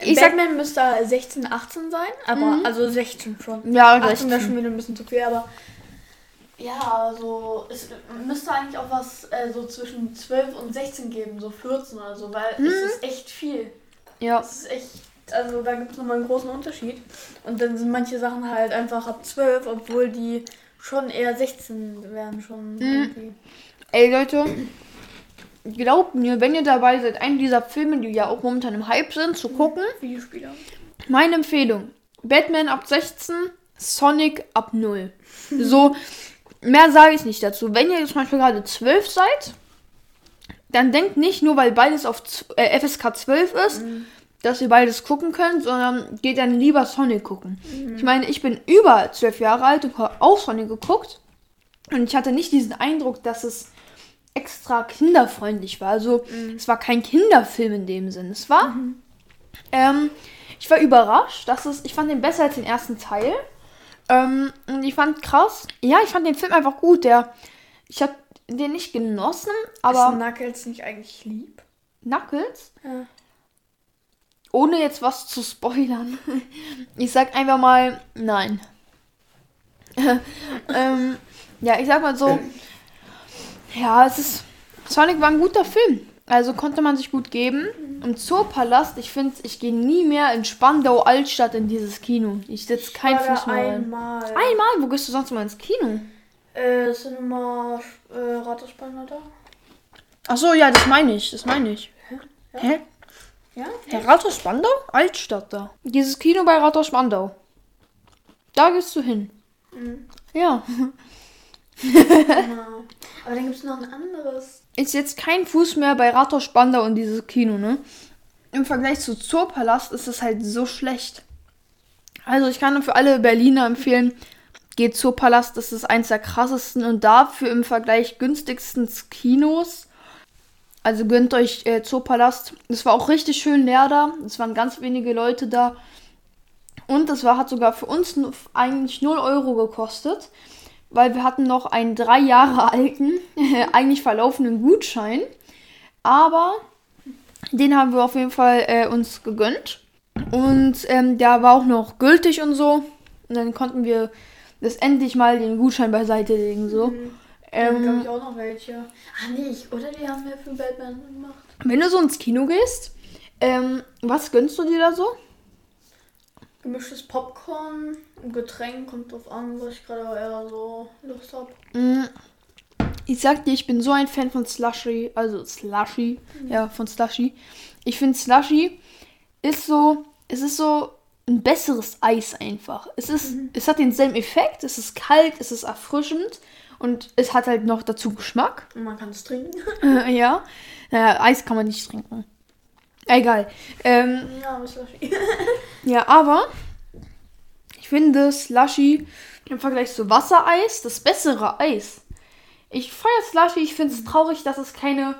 [0.00, 0.36] Ich sag- Mhm.
[0.38, 3.72] Batman müsste 16, 18 sein, aber also 16 schon.
[3.72, 4.40] Ja, 18 wäre 16.
[4.40, 5.48] schon wieder ein bisschen zu viel, aber.
[6.56, 6.78] Ja,
[7.08, 7.88] also es
[8.26, 12.32] müsste eigentlich auch was äh, so zwischen 12 und 16 geben, so 14 oder so,
[12.32, 12.66] weil Mhm.
[12.66, 13.70] es ist echt viel.
[14.20, 14.40] Ja.
[14.40, 14.86] Es ist echt,
[15.32, 17.00] also da gibt es nochmal einen großen Unterschied.
[17.44, 20.44] Und dann sind manche Sachen halt einfach ab 12, obwohl die
[20.80, 22.82] schon eher 16 wären schon Mhm.
[22.82, 23.32] irgendwie.
[23.92, 24.44] Ey, Leute.
[25.76, 29.12] Glaubt mir, wenn ihr dabei seid, einen dieser Filme, die ja auch momentan im Hype
[29.12, 30.54] sind, zu gucken, Videospieler.
[31.08, 31.90] Meine Empfehlung:
[32.22, 33.34] Batman ab 16,
[33.76, 35.12] Sonic ab 0.
[35.50, 35.94] So,
[36.62, 37.74] mehr sage ich nicht dazu.
[37.74, 39.52] Wenn ihr zum Beispiel gerade 12 seid,
[40.70, 42.22] dann denkt nicht nur, weil beides auf
[42.56, 43.82] äh, FSK 12 ist,
[44.42, 47.58] dass ihr beides gucken könnt, sondern geht dann lieber Sonic gucken.
[47.96, 51.20] Ich meine, ich bin über 12 Jahre alt und habe auch Sonic geguckt.
[51.90, 53.72] Und ich hatte nicht diesen Eindruck, dass es
[54.34, 55.90] extra kinderfreundlich war.
[55.90, 56.24] Also,
[56.54, 58.30] es war kein Kinderfilm in dem Sinn.
[58.30, 58.76] Es war
[59.72, 60.10] ähm,
[60.60, 63.32] ich war überrascht, dass es, ich fand den besser als den ersten Teil.
[64.08, 65.66] Ähm, und ich fand krass.
[65.82, 67.04] Ja, ich fand den Film einfach gut.
[67.04, 67.32] Der,
[67.88, 68.14] ich habe
[68.48, 71.62] den nicht genossen, aber ist Knuckles nicht eigentlich lieb?
[72.02, 73.06] Knuckles, Ja.
[74.52, 76.18] Ohne jetzt was zu spoilern.
[76.96, 78.60] Ich sag einfach mal nein.
[80.74, 81.16] ähm,
[81.60, 82.38] ja, ich sag mal so.
[83.74, 84.44] Ja, es ist.
[84.88, 86.06] Sonic war ein guter Film.
[86.26, 87.68] Also konnte man sich gut geben.
[88.02, 92.40] Im Zoopalast, ich finde, ich gehe nie mehr in Spandau Altstadt in dieses Kino.
[92.48, 93.74] Ich setze da Fuß mehr rein.
[93.74, 94.24] einmal.
[94.24, 94.68] Einmal?
[94.78, 96.00] Wo gehst du sonst mal ins Kino?
[96.54, 97.80] Äh, Cinema
[98.10, 99.18] äh, da.
[100.28, 101.30] Ach so, ja, das meine ich.
[101.30, 101.92] Das meine ich.
[102.52, 102.72] Hä?
[102.72, 102.78] Ja?
[103.90, 104.68] Der Rathaus Spandau?
[104.92, 105.70] Altstadt da.
[105.82, 107.34] Dieses Kino bei Rathaus Spandau.
[108.54, 109.30] Da gehst du hin.
[110.32, 110.62] Ja.
[111.80, 112.84] Genau.
[113.24, 114.62] Aber dann gibt es noch ein anderes.
[114.76, 117.78] Ist jetzt kein Fuß mehr bei Rathaus Spandau in dieses Kino, ne?
[118.52, 121.22] Im Vergleich zu Zoopalast ist es halt so schlecht.
[122.24, 124.14] Also ich kann nur für alle Berliner empfehlen,
[124.76, 129.87] geht Zoopalast, das ist eins der krassesten und dafür im Vergleich günstigsten Kinos.
[130.88, 132.54] Also gönnt euch äh, Zoopalast.
[132.68, 134.14] Es war auch richtig schön leer da.
[134.24, 135.76] Es waren ganz wenige Leute da.
[136.86, 138.18] Und das war, hat sogar für uns
[138.54, 140.30] eigentlich 0 Euro gekostet,
[140.88, 143.12] weil wir hatten noch einen drei Jahre alten,
[143.72, 145.20] eigentlich verlaufenden Gutschein.
[146.02, 146.54] Aber
[147.52, 149.80] den haben wir auf jeden Fall äh, uns gegönnt.
[150.30, 152.82] Und ähm, der war auch noch gültig und so.
[153.28, 154.10] Und dann konnten wir
[154.62, 156.70] das endlich mal den Gutschein beiseite legen.
[156.70, 156.94] So.
[157.52, 158.74] Ähm, glaube ich auch noch welche.
[158.74, 161.44] Ah, nee, ich, oder die haben wir für Batman gemacht.
[161.64, 162.92] wenn du so ins Kino gehst,
[163.40, 165.06] ähm, was gönnst du dir da so?
[166.62, 171.52] Gemischtes Popcorn, ein Getränk, kommt drauf an, was ich gerade eher so Lust habe.
[171.72, 172.04] Mm,
[173.06, 177.34] Ich sag dir, ich bin so ein Fan von Slushy, also Slushy, ja, von Slushy.
[177.84, 178.80] Ich finde Slushy
[179.40, 180.92] ist so, es ist so
[181.28, 182.88] ein besseres Eis einfach.
[182.96, 186.40] Es ist, es hat denselben Effekt, es ist kalt, es ist erfrischend
[186.78, 188.66] und es hat halt noch dazu Geschmack.
[188.74, 189.52] Und man kann es trinken.
[189.82, 190.44] Äh, ja,
[190.90, 192.24] naja, Eis kann man nicht trinken.
[193.06, 193.48] Egal.
[193.84, 195.10] Ähm, ja, aber Slushy.
[195.84, 196.48] ja, aber
[197.78, 199.06] ich finde Slushy
[199.48, 202.02] im Vergleich zu Wassereis das bessere Eis.
[202.70, 203.60] Ich feiere Slushy.
[203.60, 205.14] Ich finde es traurig, dass es keine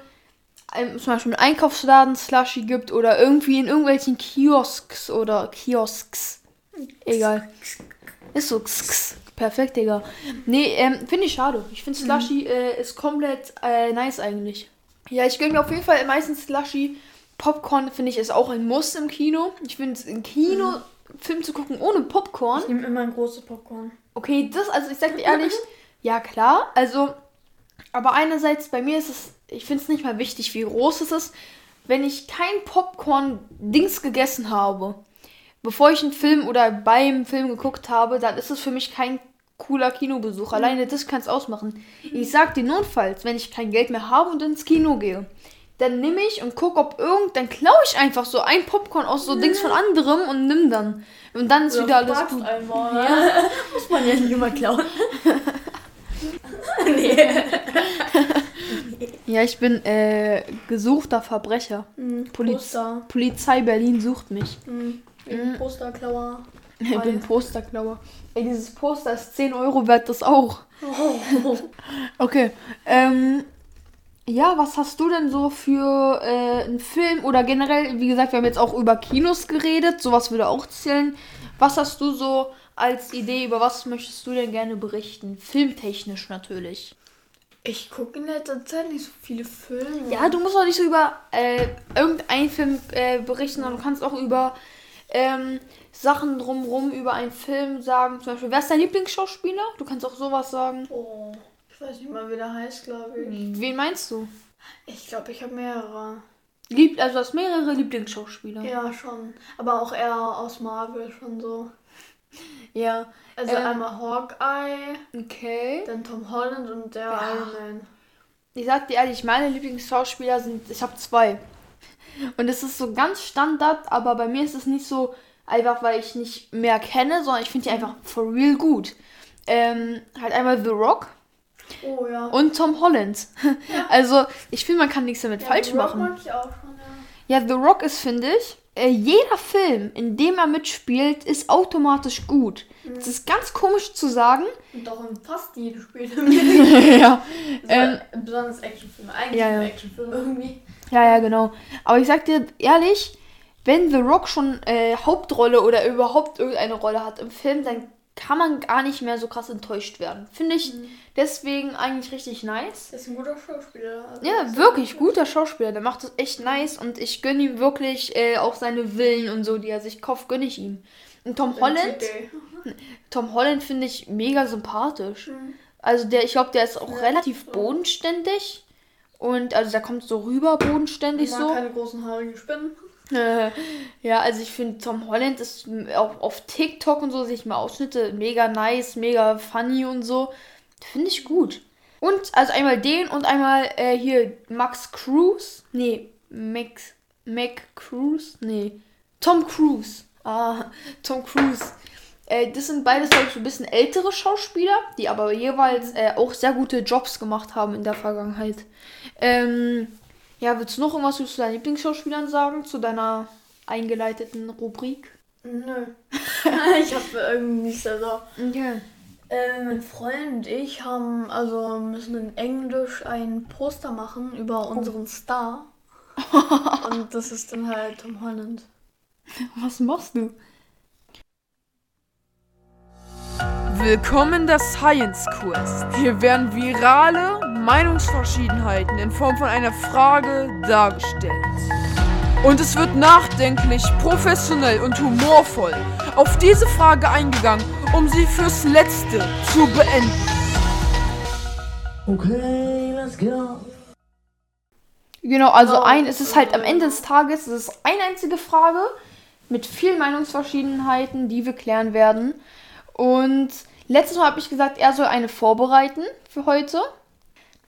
[0.74, 6.42] ähm, zum Beispiel Einkaufsladen Slushy gibt oder irgendwie in irgendwelchen Kiosks oder Kiosks.
[7.06, 7.48] Egal.
[8.34, 8.58] Ist so.
[8.58, 9.16] X.
[9.38, 10.02] Perfekt, Digga.
[10.46, 11.64] Nee, ähm, finde ich schade.
[11.70, 14.68] Ich finde Slushy äh, ist komplett äh, nice eigentlich.
[15.10, 16.96] Ja, ich gönne mir auf jeden Fall meistens Slushy.
[17.38, 19.52] Popcorn finde ich ist auch ein Muss im Kino.
[19.64, 20.80] Ich finde es im Kino
[21.20, 22.62] Film zu gucken ohne Popcorn.
[22.62, 23.92] Ich nehme immer ein großes Popcorn.
[24.14, 25.52] Okay, das, also ich sag dir ehrlich,
[26.02, 27.14] ja klar, also,
[27.92, 31.12] aber einerseits bei mir ist es, ich finde es nicht mal wichtig, wie groß es
[31.12, 31.34] ist,
[31.86, 34.96] wenn ich kein Popcorn-Dings gegessen habe,
[35.62, 39.20] bevor ich einen Film oder beim Film geguckt habe, dann ist es für mich kein
[39.58, 40.52] cooler Kinobesuch.
[40.52, 41.84] Alleine das kann es ausmachen.
[42.02, 45.26] Ich sag dir notfalls, wenn ich kein Geld mehr habe und ins Kino gehe,
[45.78, 49.26] dann nehme ich und gucke, ob irgend, dann klaue ich einfach so ein Popcorn aus
[49.26, 51.04] so Dings von anderem und nimm dann.
[51.34, 52.42] Und dann ist wieder alles gut.
[52.42, 52.94] Einmal.
[52.94, 53.08] Ja.
[53.72, 54.84] Muss man ja nicht immer klauen.
[56.84, 57.16] nee.
[59.26, 61.84] Ja, ich bin äh, gesuchter Verbrecher.
[62.32, 63.02] Poliz Poster.
[63.08, 64.58] Polizei Berlin sucht mich.
[64.66, 65.02] Mhm.
[65.58, 66.40] Posterklauer.
[66.78, 67.98] Ich bin Posterklauer.
[68.34, 70.60] Ey, dieses Poster ist 10 Euro wert, das auch.
[70.82, 71.58] Oh.
[72.18, 72.52] Okay.
[72.86, 73.44] Ähm,
[74.28, 78.36] ja, was hast du denn so für äh, einen Film oder generell, wie gesagt, wir
[78.36, 81.16] haben jetzt auch über Kinos geredet, sowas würde auch zählen.
[81.58, 85.38] Was hast du so als Idee, über was möchtest du denn gerne berichten?
[85.38, 86.94] Filmtechnisch natürlich.
[87.64, 90.10] Ich gucke in letzter Zeit nicht so viele Filme.
[90.10, 94.02] Ja, du musst auch nicht so über äh, irgendeinen Film äh, berichten, sondern du kannst
[94.04, 94.54] auch über
[95.10, 95.58] ähm,
[96.00, 98.20] Sachen drumrum, über einen Film sagen.
[98.20, 99.62] Zum Beispiel, wer ist dein Lieblingsschauspieler?
[99.78, 100.86] Du kannst auch sowas sagen.
[100.90, 101.32] Oh.
[101.70, 103.60] Ich weiß nicht mal, wie der heißt, glaube ich.
[103.60, 104.28] Wen meinst du?
[104.86, 106.22] Ich glaube, ich habe mehrere.
[106.68, 108.62] Lieb, also du hast mehrere Lieblingsschauspieler.
[108.62, 109.34] Ja, schon.
[109.56, 111.70] Aber auch eher aus Marvel schon so.
[112.74, 113.06] Ja.
[113.36, 113.66] Also Ähm.
[113.66, 115.82] einmal Hawkeye, Okay.
[115.86, 117.20] dann Tom Holland und der Ja.
[117.34, 117.80] Iron Man.
[118.54, 121.38] Ich sag dir ehrlich, meine Lieblingsschauspieler sind, ich habe zwei.
[122.36, 125.14] Und es ist so ganz Standard, aber bei mir ist es nicht so
[125.48, 128.94] einfach, weil ich nicht mehr kenne, sondern ich finde die einfach for real gut.
[129.46, 131.08] Ähm, halt einmal The Rock
[131.82, 132.26] Oh ja.
[132.26, 133.26] und Tom Holland.
[133.88, 136.00] Also, ich finde, man kann nichts damit Ja, falsch The Rock machen.
[136.00, 136.76] mag ich auch schon,
[137.28, 137.40] ja.
[137.40, 142.26] Ja, The Rock ist, finde ich, äh, jeder Film, in dem er mitspielt, ist automatisch
[142.26, 142.64] gut.
[142.94, 144.44] Das ist ganz komisch zu sagen.
[144.72, 146.10] Und auch in fast jedem Spiel.
[147.00, 147.22] ja.
[147.68, 149.12] ähm, besonders Actionfilme.
[149.12, 149.68] Eigentlich ja, ja, ja.
[149.68, 150.62] Actionfilme irgendwie.
[150.90, 151.52] Ja, ja, genau.
[151.84, 153.17] Aber ich sag dir ehrlich,
[153.68, 158.36] wenn The Rock schon äh, Hauptrolle oder überhaupt irgendeine Rolle hat im Film, dann kann
[158.38, 160.26] man gar nicht mehr so krass enttäuscht werden.
[160.32, 160.72] Finde ich
[161.16, 162.88] deswegen eigentlich richtig nice.
[162.90, 164.06] Das ist ein guter Schauspieler.
[164.10, 165.70] Also Ja, wirklich ein- guter Schauspieler.
[165.72, 169.44] Der macht das echt nice und ich gönne ihm wirklich äh, auch seine Villen und
[169.44, 170.82] so, die er sich kauft, gönne ich ihm.
[171.24, 171.98] Und Tom Holland.
[173.10, 175.28] Tom Holland finde ich mega sympathisch.
[175.28, 175.54] Mhm.
[175.80, 177.52] Also der, ich glaube, der ist auch Ja, relativ so.
[177.52, 178.64] bodenständig.
[179.18, 181.40] Und also der kommt so rüber bodenständig Ich so.
[181.48, 182.72] mag keine großen haarigen Spinnen.
[184.02, 187.56] Ja, also ich finde Tom Holland ist auch auf TikTok und so sehe ich mal
[187.56, 190.32] Ausschnitte mega nice, mega funny und so.
[190.92, 191.60] Finde ich gut.
[192.00, 195.64] Und also einmal den und einmal äh, hier Max Cruz.
[195.72, 196.94] Nee, Max
[197.24, 198.38] Mac Cruz?
[198.40, 198.80] Nee.
[199.20, 200.04] Tom Cruise.
[200.24, 200.66] Ah,
[201.02, 201.72] Tom Cruise.
[202.26, 206.12] Äh, das sind beides, glaube ich, so ein bisschen ältere Schauspieler, die aber jeweils äh,
[206.16, 208.56] auch sehr gute Jobs gemacht haben in der Vergangenheit.
[209.20, 209.88] Ähm,
[210.38, 212.64] ja, willst du noch irgendwas zu deinen Lieblingsschauspielern sagen?
[212.64, 213.28] Zu deiner
[213.66, 215.10] eingeleiteten Rubrik?
[215.42, 215.86] Nö.
[216.10, 217.90] ich habe irgendwie nicht so.
[217.90, 218.80] Okay.
[219.30, 225.06] Äh, mein Freund und ich haben, also müssen in Englisch ein Poster machen über unseren
[225.06, 225.66] Star.
[226.90, 228.62] und das ist dann halt Tom Holland.
[229.56, 230.30] Was machst du?
[233.74, 235.86] Willkommen in der Science Quest.
[235.96, 241.34] Hier werden virale Meinungsverschiedenheiten in Form von einer Frage dargestellt.
[242.42, 245.74] Und es wird nachdenklich, professionell und humorvoll
[246.16, 247.62] auf diese Frage eingegangen,
[247.94, 249.18] um sie fürs Letzte
[249.52, 250.10] zu beenden.
[252.06, 253.60] Okay, let's go.
[255.20, 258.80] Genau, also ein, es ist halt am Ende des Tages, es ist eine einzige Frage
[259.50, 262.32] mit vielen Meinungsverschiedenheiten, die wir klären werden.
[262.94, 263.50] Und
[263.88, 266.80] letztes Mal habe ich gesagt, er soll eine vorbereiten für heute.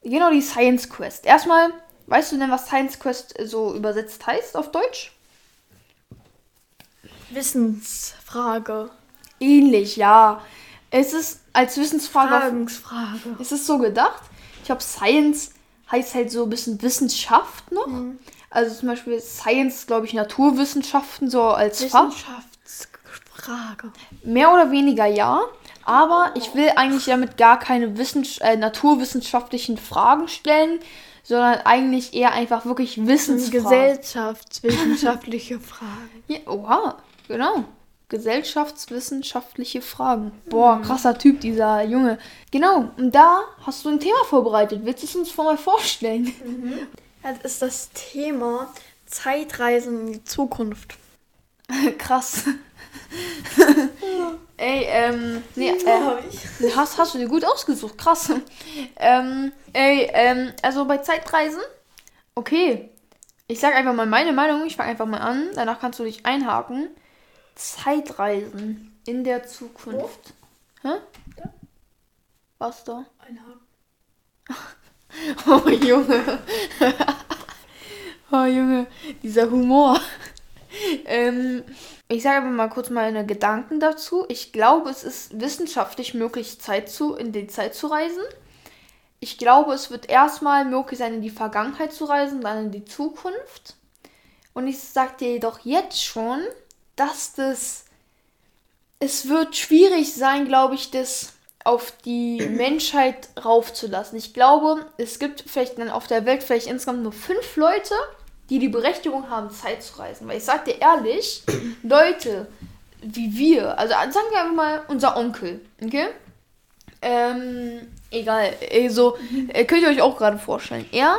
[0.03, 1.27] Genau, die Science Quest.
[1.27, 1.73] Erstmal,
[2.07, 5.13] weißt du denn, was Science Quest so übersetzt heißt auf Deutsch?
[7.31, 8.91] Wissensfrage.
[9.39, 10.43] Ähnlich, ja.
[10.91, 13.37] Es ist als Wissensfrage Fragensfrage.
[13.39, 14.23] Es ist so gedacht.
[14.59, 15.53] Ich glaube, Science
[15.91, 17.89] heißt halt so ein bisschen Wissenschaft noch.
[18.51, 22.09] Also zum Beispiel Science, glaube ich, Naturwissenschaften so als Fach.
[22.09, 23.93] Wissenschaftsfrage.
[24.25, 25.43] Mehr oder weniger ja.
[25.91, 30.79] Aber ich will eigentlich damit gar keine Wissens äh, naturwissenschaftlichen Fragen stellen,
[31.25, 33.65] sondern eigentlich eher einfach wirklich Wissensfragen.
[33.65, 36.23] Gesellschaftswissenschaftliche Fragen.
[36.29, 36.95] Ja, oha,
[37.27, 37.65] genau.
[38.09, 40.31] Gesellschaftswissenschaftliche Fragen.
[40.49, 42.21] Boah, krasser Typ, dieser Junge.
[42.53, 44.83] Genau, und da hast du ein Thema vorbereitet.
[44.85, 46.33] Willst du es uns mal vorstellen?
[47.25, 48.73] Das ist das Thema
[49.07, 50.95] Zeitreisen in die Zukunft.
[51.99, 52.45] Krass.
[54.57, 58.31] Ey, ähm, nee, äh, hast, hast du dir gut ausgesucht, krass.
[58.97, 61.63] Ähm, ey, ähm, also bei Zeitreisen,
[62.35, 62.91] okay.
[63.47, 66.27] Ich sag einfach mal meine Meinung, ich fange einfach mal an, danach kannst du dich
[66.27, 66.89] einhaken.
[67.55, 70.35] Zeitreisen in der Zukunft.
[70.83, 70.93] Hä?
[72.59, 73.07] Was da?
[73.19, 73.61] Ein Haken.
[75.49, 76.39] Oh Junge.
[78.31, 78.87] oh Junge,
[79.23, 79.99] dieser Humor.
[81.05, 81.65] ähm,
[82.11, 84.25] ich sage aber mal kurz meine Gedanken dazu.
[84.29, 88.23] Ich glaube, es ist wissenschaftlich möglich, Zeit zu, in die Zeit zu reisen.
[89.21, 92.85] Ich glaube, es wird erstmal möglich sein, in die Vergangenheit zu reisen, dann in die
[92.85, 93.77] Zukunft.
[94.55, 96.41] Und ich sage dir jedoch jetzt schon,
[96.97, 97.85] dass das.
[98.99, 104.19] Es wird schwierig sein, glaube ich, das auf die Menschheit raufzulassen.
[104.19, 107.95] Ich glaube, es gibt vielleicht dann auf der Welt vielleicht insgesamt nur fünf Leute,
[108.51, 110.29] die die Berechtigung haben, Zeit zu reisen.
[110.29, 111.43] Weil ich sag dir ehrlich,
[111.83, 112.49] Leute
[113.03, 116.09] wie wir, also sagen wir einfach mal unser Onkel, okay?
[117.03, 119.17] Ähm, egal, also,
[119.49, 120.87] äh, könnt ihr euch auch gerade vorstellen.
[120.93, 121.19] Er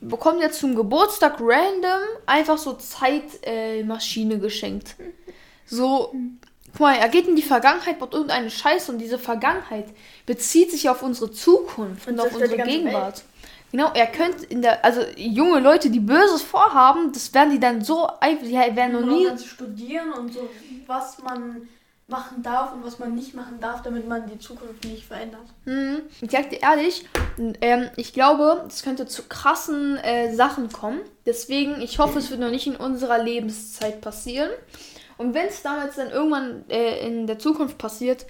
[0.00, 4.96] bekommt jetzt zum Geburtstag random einfach so Zeitmaschine äh, geschenkt.
[5.72, 6.12] So,
[6.72, 9.86] guck mal, er geht in die Vergangenheit, baut irgendeine Scheiße und diese Vergangenheit
[10.26, 13.22] bezieht sich auf unsere Zukunft und, Und auf unsere Gegenwart.
[13.72, 17.82] Genau, er könnte in der, also junge Leute, die Böses vorhaben, das werden die dann
[17.82, 19.26] so einfach, die werden noch nie.
[19.26, 20.48] Und dann studieren und so,
[20.86, 21.68] was man
[22.10, 25.44] machen darf und was man nicht machen darf, damit man die Zukunft nicht verändert.
[25.64, 26.02] Mhm.
[26.20, 27.06] Ich sag dir ehrlich,
[27.60, 31.00] ähm, ich glaube, es könnte zu krassen äh, Sachen kommen.
[31.24, 34.50] Deswegen, ich hoffe, es wird noch nicht in unserer Lebenszeit passieren.
[35.16, 38.26] Und wenn es damals dann irgendwann äh, in der Zukunft passiert,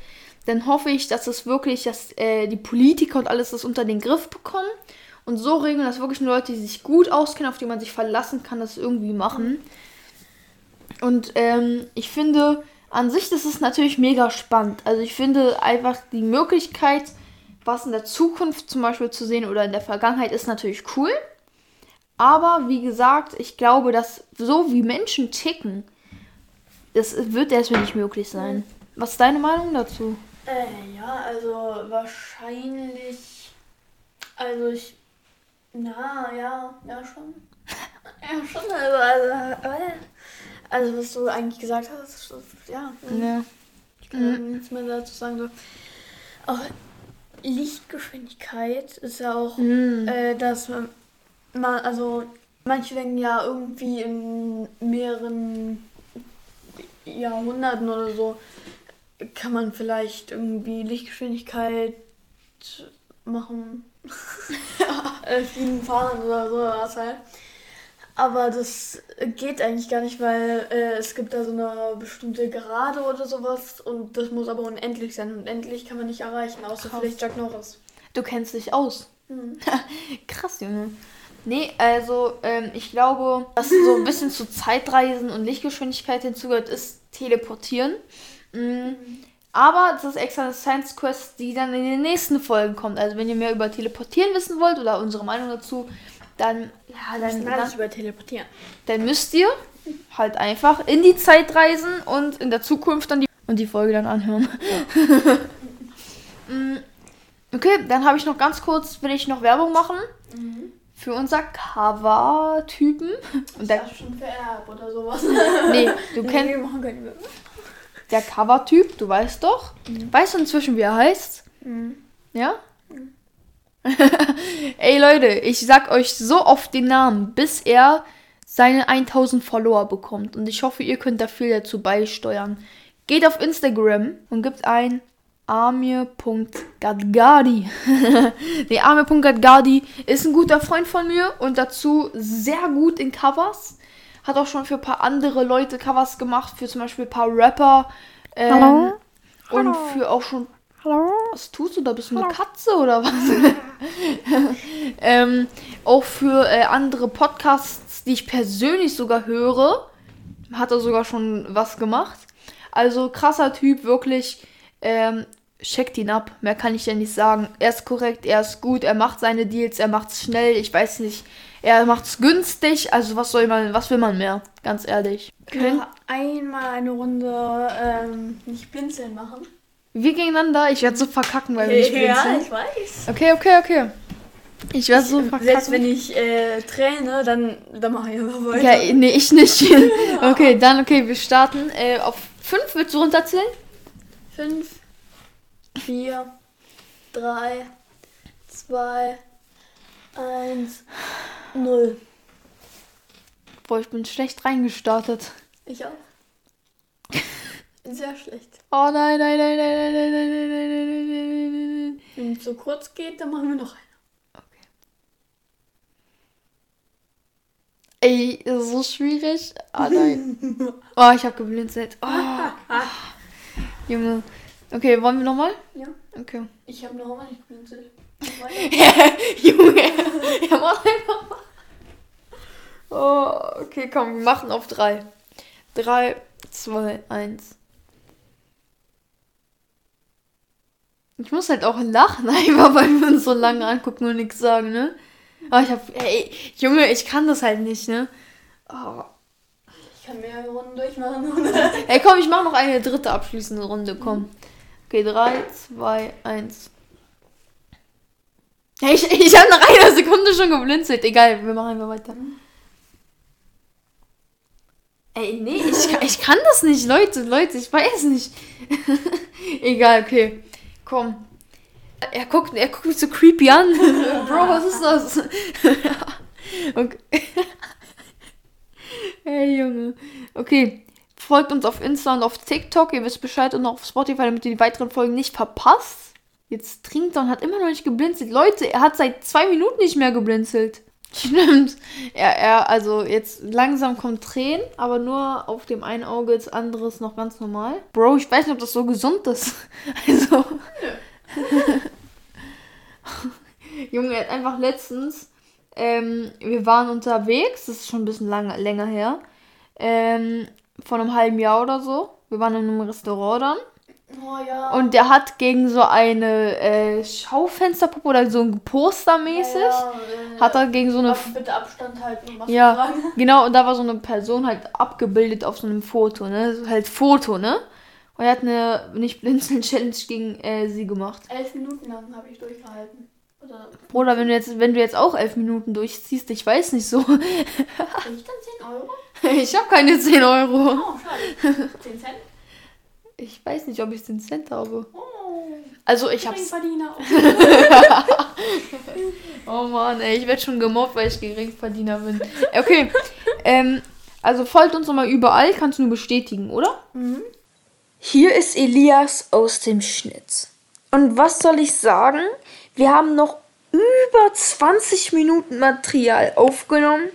[0.47, 4.01] dann hoffe ich, dass es wirklich, dass äh, die Politiker und alles das unter den
[4.01, 4.69] Griff bekommen
[5.25, 7.93] und so regeln, dass wirklich nur Leute, die sich gut auskennen, auf die man sich
[7.93, 9.59] verlassen kann, das irgendwie machen.
[11.01, 14.83] Und ähm, ich finde, an sich, das ist natürlich mega spannend.
[14.85, 17.05] Also ich finde einfach die Möglichkeit,
[17.65, 21.11] was in der Zukunft zum Beispiel zu sehen oder in der Vergangenheit, ist natürlich cool.
[22.19, 25.85] Aber wie gesagt, ich glaube, dass so wie Menschen ticken,
[26.93, 28.65] das wird erstmal nicht möglich sein.
[28.97, 30.17] Was ist deine Meinung dazu?
[30.45, 33.51] Äh, ja, also wahrscheinlich.
[34.37, 34.97] Also ich.
[35.73, 37.35] Na, ja, ja schon.
[38.23, 38.71] Ja, schon.
[38.71, 39.95] Also, also,
[40.69, 42.35] also was du eigentlich gesagt hast,
[42.69, 42.93] ja.
[43.19, 43.45] Ja.
[44.03, 45.39] Ich kann nichts mehr dazu sagen.
[45.39, 45.49] So.
[46.47, 46.59] Auch
[47.43, 50.07] Lichtgeschwindigkeit ist ja auch, Mhm.
[50.09, 50.89] äh, dass man,
[51.55, 52.25] man, also
[52.65, 55.89] manche denken ja irgendwie in mehreren
[57.05, 58.37] Jahrhunderten oder so
[59.35, 61.95] kann man vielleicht irgendwie Lichtgeschwindigkeit
[63.25, 63.85] machen.
[65.27, 67.17] Äh, fliegen, fahren oder so was halt.
[68.17, 69.03] Aber das
[69.37, 73.81] geht eigentlich gar nicht, weil äh, es gibt da so eine bestimmte Gerade oder sowas
[73.81, 75.35] und das muss aber unendlich sein.
[75.35, 77.01] Unendlich kann man nicht erreichen, außer Krass.
[77.01, 77.79] vielleicht Jack Norris.
[78.13, 79.09] Du kennst dich aus.
[79.29, 79.59] Mhm.
[80.27, 80.91] Krass, Junge.
[81.45, 87.01] Nee, also ähm, ich glaube, was so ein bisschen zu Zeitreisen und Lichtgeschwindigkeit hinzugehört, ist
[87.13, 87.95] Teleportieren.
[88.53, 88.93] Mm,
[89.53, 92.99] Aber das ist extra eine Science Quest, die dann in den nächsten Folgen kommt.
[92.99, 95.89] Also wenn ihr mehr über Teleportieren wissen wollt oder unsere Meinung dazu,
[96.37, 98.47] dann, ja, dann, Dann über Teleportieren.
[98.87, 99.49] dann müsst ihr
[100.17, 103.93] halt einfach in die Zeit reisen und in der Zukunft dann die, und die Folge
[103.93, 104.49] dann anhören.
[106.49, 106.79] Mm,
[107.55, 109.95] okay, dann habe ich noch ganz kurz, will ich noch Werbung machen
[110.97, 113.09] für unser Cover-Typen.
[113.59, 115.23] Und der, Das ist schon vererbt oder sowas.
[115.71, 117.23] nee, du kennst wir machen keine Werbung.
[118.11, 119.73] Der Cover-Typ, du weißt doch.
[120.11, 121.45] Weißt du inzwischen, wie er heißt?
[122.33, 122.55] Ja?
[124.79, 128.05] Ey Leute, ich sag euch so oft den Namen, bis er
[128.47, 130.37] seine 1000 Follower bekommt.
[130.37, 132.59] Und ich hoffe, ihr könnt da viel dazu beisteuern.
[133.07, 135.01] Geht auf Instagram und gebt ein
[135.47, 137.71] amir.gadgadi.
[138.71, 143.79] Der amir.gadgadi ist ein guter Freund von mir und dazu sehr gut in Covers.
[144.31, 147.27] Hat auch schon für ein paar andere Leute Covers gemacht, für zum Beispiel ein paar
[147.29, 147.91] Rapper.
[148.37, 148.93] Ähm, Hallo?
[149.51, 150.47] Und für auch schon
[150.85, 151.11] Hallo?
[151.33, 151.95] was tust du da?
[151.95, 153.13] Bist du eine Katze oder was?
[155.01, 155.49] ähm,
[155.85, 159.91] auch für äh, andere Podcasts, die ich persönlich sogar höre,
[160.53, 162.21] hat er sogar schon was gemacht.
[162.71, 164.47] Also krasser Typ, wirklich.
[164.81, 165.27] Ähm,
[165.61, 166.31] checkt ihn ab.
[166.41, 167.49] Mehr kann ich ja nicht sagen.
[167.59, 171.01] Er ist korrekt, er ist gut, er macht seine Deals, er macht's schnell, ich weiß
[171.01, 171.25] nicht.
[171.63, 174.41] Er macht's günstig, also was soll man, was will man mehr?
[174.63, 175.31] Ganz ehrlich.
[175.47, 179.47] Können wir einmal eine Runde ähm, nicht blinzeln machen?
[179.93, 182.41] Wir gegeneinander, ich werde so verkacken, weil wir nicht ja, blinzeln.
[182.41, 183.09] ich weiß.
[183.09, 183.91] Okay, okay, okay.
[184.73, 185.47] Ich werde so verkacken.
[185.47, 188.83] Selbst wenn ich äh, träne, dann, dann mache ich einfach weiter.
[188.83, 189.63] Ja, nee, ich nicht.
[190.23, 191.71] okay, dann, okay, wir starten.
[191.71, 193.43] Äh, auf 5 willst du runterzählen?
[194.37, 194.67] 5,
[195.85, 196.27] 4,
[197.13, 197.67] 3,
[198.49, 199.19] 2,
[200.21, 200.85] 1,
[201.55, 202.01] 0.
[203.67, 205.33] Boah, ich bin schlecht reingestartet.
[205.65, 205.93] Ich auch.
[207.85, 208.59] Sehr schlecht.
[208.71, 212.01] Oh nein, nein, nein, nein, nein, nein, nein, nein, nein, nein, nein, nein, nein.
[212.17, 213.81] Wenn es so kurz geht, dann machen wir noch eine.
[218.03, 219.55] Ey, das ist so schwierig.
[219.75, 220.39] Oh nein.
[220.97, 221.99] Oh, ich hab geblinzelt.
[222.01, 222.07] Oh.
[223.89, 224.23] Junge.
[224.71, 225.53] Okay, wollen wir nochmal?
[225.75, 225.87] Ja.
[226.21, 226.43] Okay.
[226.67, 227.91] Ich habe noch mal nicht geblinzelt.
[229.43, 229.83] Junge.
[230.51, 231.39] Ja, mach einfach mal.
[232.91, 235.05] Oh, okay, komm, wir machen auf drei.
[235.75, 236.17] Drei,
[236.51, 237.57] zwei, eins.
[241.19, 244.73] Ich muss halt auch lachen, einfach weil wir uns so lange angucken und nichts sagen,
[244.73, 244.95] ne?
[245.51, 248.09] Aber ich hab, ey, Junge, ich kann das halt nicht, ne?
[248.69, 249.05] Oh.
[249.95, 251.47] Ich kann mehrere Runden durchmachen.
[251.89, 254.29] Ey, komm, ich mach noch eine dritte abschließende Runde, komm.
[254.91, 256.69] Okay, drei, zwei, eins.
[258.81, 261.05] Hey, ich, ich habe nach einer Sekunde schon geblinzelt.
[261.05, 262.17] Egal, wir machen einfach weiter.
[265.15, 268.33] Ey, nee, ich, kann- ich kann das nicht, Leute, Leute, ich weiß nicht.
[269.63, 270.43] Egal, okay.
[270.85, 271.25] Komm.
[272.13, 273.73] Er guckt, er guckt mich so creepy an.
[274.27, 275.19] Bro, was ist das?
[276.75, 276.99] okay.
[279.25, 279.95] Hey, Junge.
[280.35, 280.85] Okay.
[281.21, 282.95] Folgt uns auf Insta und auf TikTok.
[282.95, 286.15] Ihr wisst Bescheid und auf Spotify, damit ihr die weiteren Folgen nicht verpasst.
[286.49, 288.33] Jetzt trinkt er und hat immer noch nicht geblinzelt.
[288.33, 290.81] Leute, er hat seit zwei Minuten nicht mehr geblinzelt.
[291.13, 291.77] Stimmt.
[292.15, 296.89] Er, er, also jetzt langsam kommt Tränen, aber nur auf dem einen Auge, das andere
[296.89, 297.75] ist noch ganz normal.
[297.93, 299.55] Bro, ich weiß nicht, ob das so gesund ist.
[300.09, 300.45] Also.
[303.93, 305.29] Junge, er hat einfach letztens,
[305.77, 309.21] ähm, wir waren unterwegs, das ist schon ein bisschen lang, länger her,
[309.79, 310.49] ähm,
[310.85, 312.11] vor einem halben Jahr oder so.
[312.29, 313.57] Wir waren in einem Restaurant dann.
[314.23, 314.71] Oh ja.
[314.73, 319.93] Und der hat gegen so eine äh, Schaufensterpuppe oder so ein Poster mäßig, Ja,
[320.37, 321.15] äh, hat er gegen so eine.
[321.33, 323.03] bitte Abstand halten und Ja, tragen.
[323.17, 326.57] genau, und da war so eine Person halt abgebildet auf so einem Foto, ne?
[326.69, 327.59] Halt Foto, ne?
[328.17, 331.23] Und er hat eine nicht blinzeln Challenge gegen äh, sie gemacht.
[331.29, 333.09] Elf Minuten lang habe ich durchgehalten.
[333.43, 336.87] Oder Bruder, wenn du jetzt, wenn du jetzt auch elf Minuten durchziehst, ich weiß nicht
[336.89, 336.99] so.
[337.05, 338.91] bin ich dann 10 Euro?
[339.43, 340.73] ich habe keine 10 Euro.
[340.73, 340.99] Oh,
[341.43, 341.71] schade.
[341.83, 342.15] 10 Cent?
[343.17, 344.87] Ich weiß nicht, ob ich den Cent habe.
[344.95, 344.99] Oh,
[345.85, 346.51] Also ich hab's.
[346.51, 346.97] Geringverdiener.
[349.47, 352.21] Oh Mann, ey, ich werde schon gemobbt, weil ich Geringverdiener bin.
[352.57, 352.91] Okay,
[353.45, 353.83] ähm,
[354.23, 356.79] also folgt uns nochmal überall, kannst du nur bestätigen, oder?
[357.99, 360.49] Hier ist Elias aus dem Schnitt.
[360.93, 362.21] Und was soll ich sagen?
[362.77, 363.39] Wir haben noch
[363.73, 367.09] über 20 Minuten Material aufgenommen.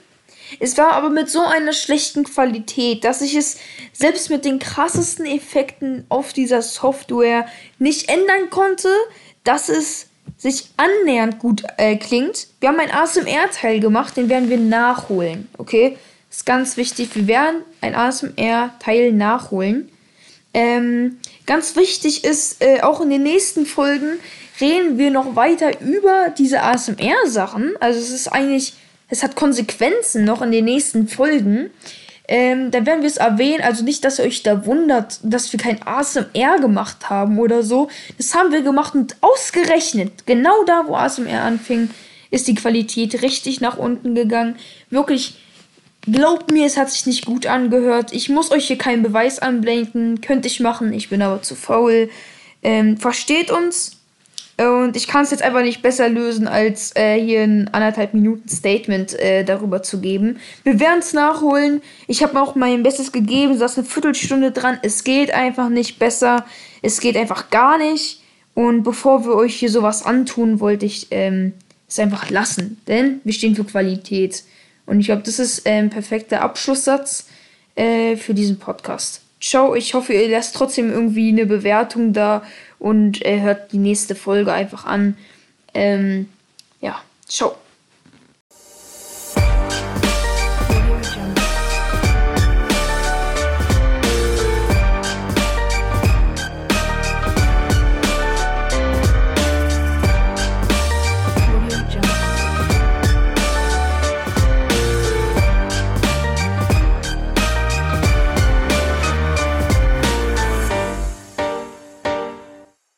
[0.59, 3.57] Es war aber mit so einer schlechten Qualität, dass ich es
[3.93, 7.47] selbst mit den krassesten Effekten auf dieser Software
[7.79, 8.89] nicht ändern konnte,
[9.43, 12.47] dass es sich annähernd gut äh, klingt.
[12.59, 15.97] Wir haben ein ASMR-Teil gemacht, den werden wir nachholen, okay?
[16.29, 19.89] Ist ganz wichtig, wir werden ein ASMR-Teil nachholen.
[20.53, 24.19] Ähm, ganz wichtig ist, äh, auch in den nächsten Folgen
[24.59, 27.75] reden wir noch weiter über diese ASMR-Sachen.
[27.79, 28.73] Also es ist eigentlich,
[29.15, 31.71] es hat Konsequenzen noch in den nächsten Folgen.
[32.27, 35.59] Ähm, dann werden wir es erwähnen, also nicht, dass ihr euch da wundert, dass wir
[35.59, 37.87] kein ASMR gemacht haben oder so.
[38.17, 41.89] Das haben wir gemacht und ausgerechnet, genau da, wo ASMR anfing,
[42.31, 44.55] ist die Qualität richtig nach unten gegangen.
[44.89, 45.35] Wirklich,
[46.07, 48.13] Glaubt mir, es hat sich nicht gut angehört.
[48.13, 50.21] Ich muss euch hier keinen Beweis anblenken.
[50.21, 52.11] Könnte ich machen, ich bin aber zu faul.
[52.61, 53.94] Ähm, versteht uns.
[54.57, 58.47] Und ich kann es jetzt einfach nicht besser lösen, als äh, hier ein anderthalb Minuten
[58.47, 60.39] Statement äh, darüber zu geben.
[60.63, 61.81] Wir werden es nachholen.
[62.07, 64.79] Ich habe auch mein Bestes gegeben, saß eine Viertelstunde dran.
[64.81, 66.45] Es geht einfach nicht besser.
[66.81, 68.21] Es geht einfach gar nicht.
[68.53, 71.51] Und bevor wir euch hier sowas antun, wollte ich ähm,
[71.89, 72.79] es einfach lassen.
[72.87, 74.43] Denn wir stehen für Qualität.
[74.85, 77.27] Und ich glaube, das ist ein perfekter Abschlusssatz
[77.75, 79.21] äh, für diesen Podcast.
[79.41, 82.41] Ciao, ich hoffe, ihr lasst trotzdem irgendwie eine Bewertung da
[82.79, 85.17] und äh, hört die nächste Folge einfach an.
[85.73, 86.29] Ähm,
[86.81, 87.55] ja, ciao.